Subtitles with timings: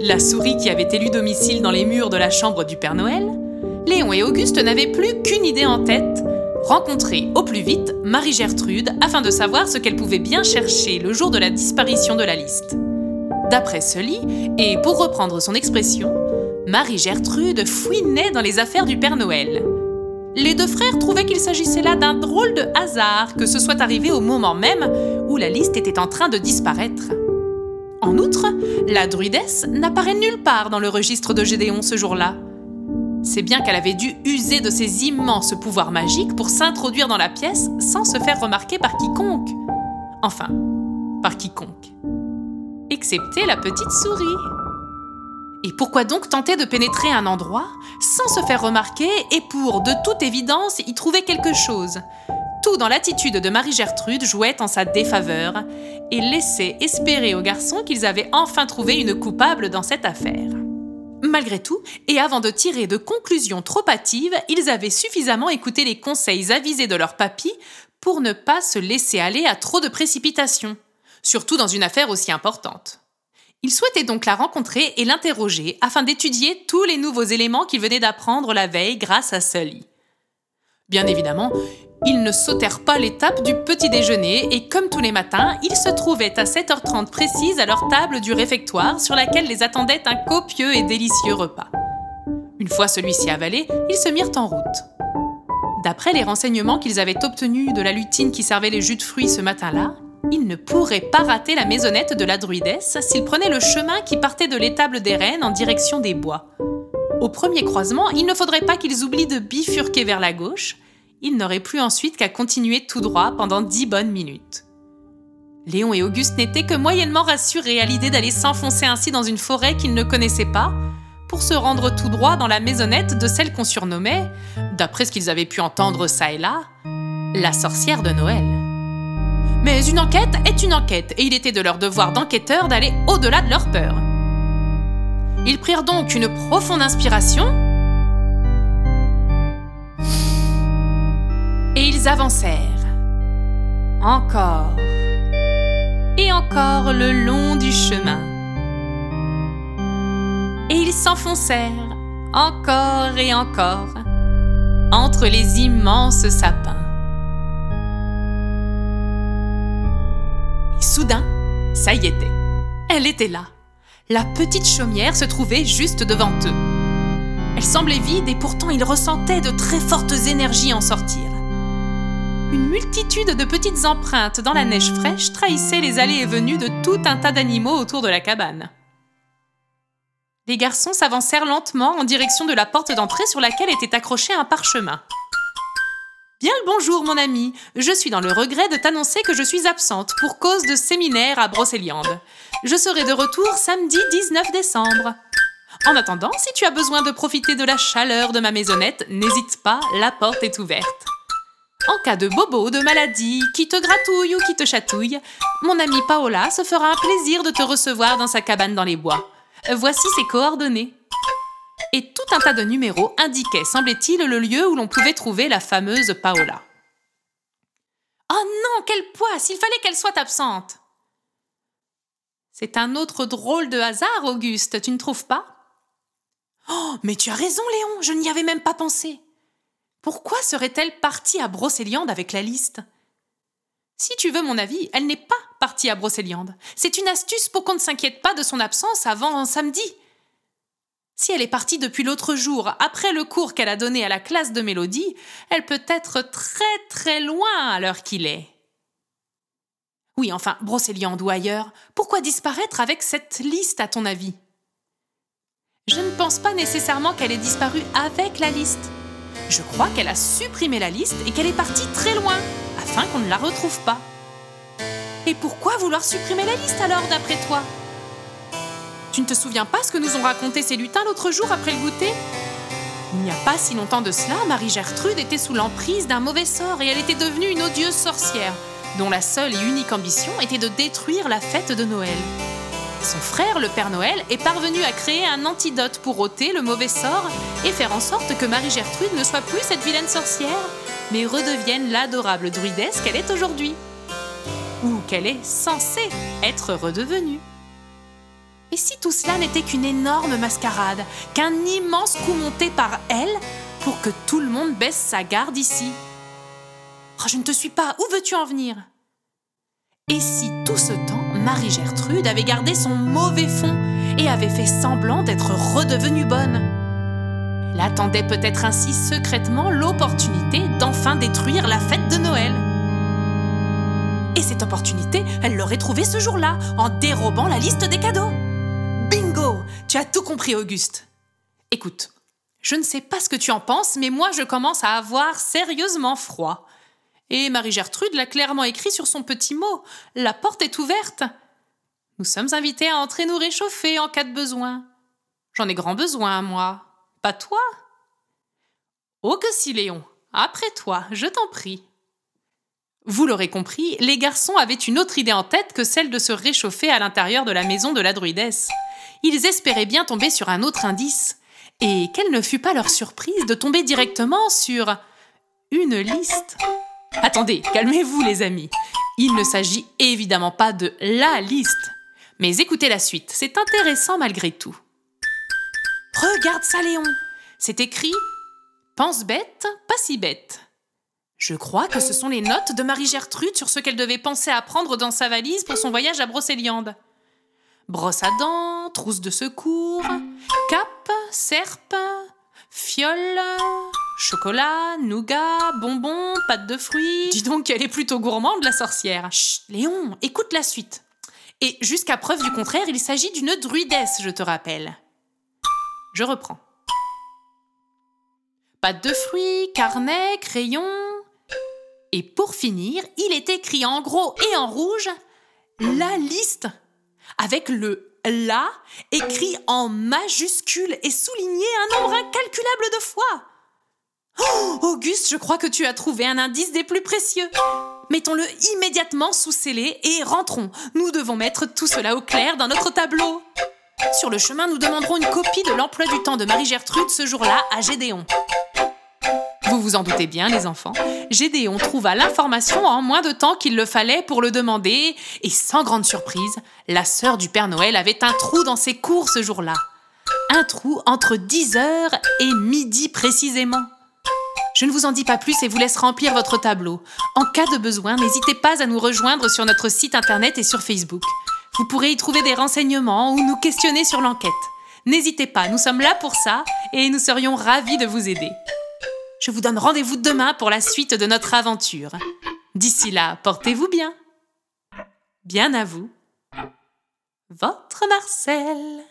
[0.00, 3.26] la souris qui avait élu domicile dans les murs de la chambre du Père Noël,
[3.86, 6.24] Léon et Auguste n'avaient plus qu'une idée en tête
[6.64, 11.30] rencontrer au plus vite Marie-Gertrude afin de savoir ce qu'elle pouvait bien chercher le jour
[11.30, 12.76] de la disparition de la liste.
[13.50, 14.20] D'après Sully,
[14.58, 16.12] et pour reprendre son expression,
[16.66, 19.62] Marie-Gertrude fouinait dans les affaires du Père Noël.
[20.36, 24.10] Les deux frères trouvaient qu'il s'agissait là d'un drôle de hasard que ce soit arrivé
[24.12, 24.90] au moment même
[25.28, 27.04] où la liste était en train de disparaître.
[28.02, 28.46] En outre,
[28.88, 32.34] la druidesse n'apparaît nulle part dans le registre de Gédéon ce jour-là.
[33.22, 37.28] C'est bien qu'elle avait dû user de ses immenses pouvoirs magiques pour s'introduire dans la
[37.28, 39.50] pièce sans se faire remarquer par quiconque.
[40.22, 40.48] Enfin,
[41.22, 41.92] par quiconque.
[42.88, 44.36] Excepté la petite souris.
[45.64, 47.66] Et pourquoi donc tenter de pénétrer un endroit
[48.00, 52.00] sans se faire remarquer et pour, de toute évidence, y trouver quelque chose?
[52.62, 55.64] Tout dans l'attitude de Marie-Gertrude jouait en sa défaveur
[56.10, 60.50] et laissait espérer aux garçons qu'ils avaient enfin trouvé une coupable dans cette affaire.
[61.22, 66.00] Malgré tout, et avant de tirer de conclusions trop hâtives, ils avaient suffisamment écouté les
[66.00, 67.52] conseils avisés de leur papy
[68.00, 70.76] pour ne pas se laisser aller à trop de précipitation,
[71.22, 73.00] surtout dans une affaire aussi importante.
[73.62, 78.00] Ils souhaitaient donc la rencontrer et l'interroger afin d'étudier tous les nouveaux éléments qu'ils venaient
[78.00, 79.84] d'apprendre la veille grâce à Sully.
[80.90, 81.52] Bien évidemment,
[82.04, 85.88] ils ne sautèrent pas l'étape du petit déjeuner et comme tous les matins, ils se
[85.88, 90.74] trouvaient à 7h30 précise à leur table du réfectoire sur laquelle les attendait un copieux
[90.74, 91.68] et délicieux repas.
[92.58, 94.84] Une fois celui-ci avalé, ils se mirent en route.
[95.84, 99.28] D'après les renseignements qu'ils avaient obtenus de la lutine qui servait les jus de fruits
[99.28, 99.94] ce matin-là,
[100.32, 104.16] ils ne pourraient pas rater la maisonnette de la druidesse s'ils prenaient le chemin qui
[104.16, 106.48] partait de l'étable des rennes en direction des bois.
[107.20, 110.78] Au premier croisement, il ne faudrait pas qu'ils oublient de bifurquer vers la gauche,
[111.20, 114.64] ils n'auraient plus ensuite qu'à continuer tout droit pendant dix bonnes minutes.
[115.66, 119.76] Léon et Auguste n'étaient que moyennement rassurés à l'idée d'aller s'enfoncer ainsi dans une forêt
[119.76, 120.72] qu'ils ne connaissaient pas,
[121.28, 124.24] pour se rendre tout droit dans la maisonnette de celle qu'on surnommait,
[124.78, 126.62] d'après ce qu'ils avaient pu entendre ça et là,
[127.34, 128.44] la sorcière de Noël.
[129.62, 133.42] Mais une enquête est une enquête, et il était de leur devoir d'enquêteurs d'aller au-delà
[133.42, 133.94] de leur peur.
[135.46, 137.46] Ils prirent donc une profonde inspiration
[141.76, 142.58] et ils avancèrent.
[144.02, 144.76] Encore
[146.16, 148.20] et encore le long du chemin.
[150.70, 151.90] Et ils s'enfoncèrent
[152.32, 153.94] encore et encore
[154.92, 156.76] entre les immenses sapins.
[160.78, 161.22] Et soudain,
[161.74, 162.30] ça y était.
[162.88, 163.44] Elle était là.
[164.12, 167.54] La petite chaumière se trouvait juste devant eux.
[167.56, 171.30] Elle semblait vide et pourtant ils ressentaient de très fortes énergies en sortir.
[172.52, 176.66] Une multitude de petites empreintes dans la neige fraîche trahissaient les allées et venues de
[176.82, 178.70] tout un tas d'animaux autour de la cabane.
[180.48, 184.44] Les garçons s'avancèrent lentement en direction de la porte d'entrée sur laquelle était accroché un
[184.44, 185.00] parchemin.
[186.40, 187.52] Bien le bonjour, mon ami.
[187.76, 191.38] Je suis dans le regret de t'annoncer que je suis absente pour cause de séminaire
[191.38, 192.18] à Brocéliande.
[192.64, 195.14] Je serai de retour samedi 19 décembre.
[195.84, 199.62] En attendant, si tu as besoin de profiter de la chaleur de ma maisonnette, n'hésite
[199.62, 201.04] pas, la porte est ouverte.
[201.88, 205.20] En cas de bobo, de maladie, qui te gratouille ou qui te chatouille,
[205.60, 208.96] mon amie Paola se fera un plaisir de te recevoir dans sa cabane dans les
[208.96, 209.30] bois.
[209.74, 210.94] Voici ses coordonnées.
[211.92, 215.60] Et tout un tas de numéros indiquaient, semblait-il, le lieu où l'on pouvait trouver la
[215.60, 216.62] fameuse Paola.
[218.32, 220.78] Oh non, quelle poisse Il fallait qu'elle soit absente
[222.52, 225.46] C'est un autre drôle de hasard, Auguste, tu ne trouves pas?
[226.68, 229.20] Oh, mais tu as raison, Léon, je n'y avais même pas pensé.
[230.02, 232.80] Pourquoi serait-elle partie à Brocéliande avec la liste?
[233.96, 236.54] Si tu veux mon avis, elle n'est pas partie à Brocéliande.
[236.76, 239.82] C'est une astuce pour qu'on ne s'inquiète pas de son absence avant samedi.
[241.20, 244.20] Si elle est partie depuis l'autre jour, après le cours qu'elle a donné à la
[244.20, 245.14] classe de mélodie,
[245.50, 248.48] elle peut être très très loin à l'heure qu'il est.
[250.16, 254.32] Oui, enfin, ou ailleurs, pourquoi disparaître avec cette liste à ton avis?
[255.88, 258.90] Je ne pense pas nécessairement qu'elle ait disparu avec la liste.
[259.50, 262.38] Je crois qu'elle a supprimé la liste et qu'elle est partie très loin,
[262.78, 263.98] afin qu'on ne la retrouve pas.
[265.26, 267.62] Et pourquoi vouloir supprimer la liste alors, d'après toi?
[269.12, 271.72] Tu ne te souviens pas ce que nous ont raconté ces lutins l'autre jour après
[271.72, 272.12] le goûter?
[273.14, 276.80] Il n'y a pas si longtemps de cela, Marie-Gertrude était sous l'emprise d'un mauvais sort
[276.80, 278.52] et elle était devenue une odieuse sorcière,
[278.98, 282.16] dont la seule et unique ambition était de détruire la fête de Noël.
[283.02, 286.86] Son frère, le Père Noël, est parvenu à créer un antidote pour ôter le mauvais
[286.86, 287.28] sort
[287.64, 290.68] et faire en sorte que Marie-Gertrude ne soit plus cette vilaine sorcière,
[291.10, 293.74] mais redevienne l'adorable druidesse qu'elle est aujourd'hui.
[294.84, 296.08] Ou qu'elle est censée
[296.44, 297.40] être redevenue.
[298.72, 303.36] Et si tout cela n'était qu'une énorme mascarade, qu'un immense coup monté par elle
[303.80, 305.90] pour que tout le monde baisse sa garde ici?
[307.18, 308.76] Oh, Je ne te suis pas, où veux-tu en venir?
[310.08, 313.76] Et si tout ce temps, Marie-Gertrude avait gardé son mauvais fond
[314.18, 316.60] et avait fait semblant d'être redevenue bonne?
[317.74, 322.52] Elle attendait peut-être ainsi secrètement l'opportunité d'enfin détruire la fête de Noël.
[324.36, 328.30] Et cette opportunité, elle l'aurait trouvée ce jour-là, en dérobant la liste des cadeaux.
[329.90, 331.08] Tu as tout compris, Auguste.
[331.72, 332.12] Écoute,
[332.60, 335.34] je ne sais pas ce que tu en penses, mais moi je commence à avoir
[335.34, 336.64] sérieusement froid.
[337.28, 339.82] Et Marie-Gertrude l'a clairement écrit sur son petit mot.
[340.14, 341.24] La porte est ouverte.
[342.20, 344.86] Nous sommes invités à entrer nous réchauffer en cas de besoin.
[345.54, 346.84] J'en ai grand besoin, moi.
[347.20, 347.58] Pas toi?
[349.22, 350.04] Oh que si, Léon.
[350.32, 351.82] Après toi, je t'en prie.
[353.06, 356.32] Vous l'aurez compris, les garçons avaient une autre idée en tête que celle de se
[356.32, 358.68] réchauffer à l'intérieur de la maison de la druidesse
[359.22, 361.38] ils espéraient bien tomber sur un autre indice.
[361.80, 364.96] Et quelle ne fut pas leur surprise de tomber directement sur
[365.70, 366.56] une liste.
[367.12, 368.70] Attendez, calmez-vous les amis.
[369.18, 371.90] Il ne s'agit évidemment pas de la liste.
[372.38, 374.76] Mais écoutez la suite, c'est intéressant malgré tout.
[376.14, 377.04] Regarde ça Léon
[377.58, 378.12] C'est écrit
[378.96, 380.60] Pense bête, pas si bête.
[381.36, 384.60] Je crois que ce sont les notes de Marie-Gertrude sur ce qu'elle devait penser à
[384.60, 386.94] prendre dans sa valise pour son voyage à Brocéliande
[387.90, 390.04] brosse à dents, trousse de secours,
[390.70, 391.96] cap, serpe,
[392.70, 393.40] fiole,
[394.18, 397.28] chocolat, nougat, bonbons, pâte de fruits.
[397.30, 399.30] Dis donc qu'elle est plutôt gourmande, la sorcière.
[399.32, 401.02] Chut, Léon, écoute la suite.
[401.60, 404.96] Et jusqu'à preuve du contraire, il s'agit d'une druidesse, je te rappelle.
[406.14, 406.58] Je reprends.
[408.80, 410.88] Pâte de fruits, carnet, crayon.
[412.12, 415.10] Et pour finir, il est écrit en gros et en rouge
[415.80, 416.68] la liste
[417.38, 418.68] avec le la
[419.12, 423.44] écrit en majuscule et souligné un nombre incalculable de fois.
[424.38, 427.48] Oh, Auguste, je crois que tu as trouvé un indice des plus précieux.
[428.10, 428.44] Mettons-le
[428.74, 430.70] immédiatement sous scellé et rentrons.
[430.94, 433.42] Nous devons mettre tout cela au clair dans notre tableau.
[434.18, 437.60] Sur le chemin, nous demanderons une copie de l'emploi du temps de Marie-Gertrude ce jour-là
[437.70, 438.24] à Gédéon.
[439.80, 440.92] Vous vous en doutez bien, les enfants,
[441.30, 445.84] Gédéon trouva l'information en moins de temps qu'il le fallait pour le demander, et sans
[445.84, 446.56] grande surprise,
[446.86, 449.72] la sœur du Père Noël avait un trou dans ses cours ce jour-là.
[450.50, 452.10] Un trou entre 10h
[452.40, 453.80] et midi précisément.
[454.76, 457.02] Je ne vous en dis pas plus et vous laisse remplir votre tableau.
[457.34, 460.82] En cas de besoin, n'hésitez pas à nous rejoindre sur notre site internet et sur
[460.82, 461.22] Facebook.
[461.78, 464.50] Vous pourrez y trouver des renseignements ou nous questionner sur l'enquête.
[465.06, 468.50] N'hésitez pas, nous sommes là pour ça et nous serions ravis de vous aider.
[469.40, 472.12] Je vous donne rendez-vous demain pour la suite de notre aventure.
[472.74, 474.14] D'ici là, portez-vous bien.
[475.44, 476.10] Bien à vous.
[477.48, 479.02] Votre Marcel.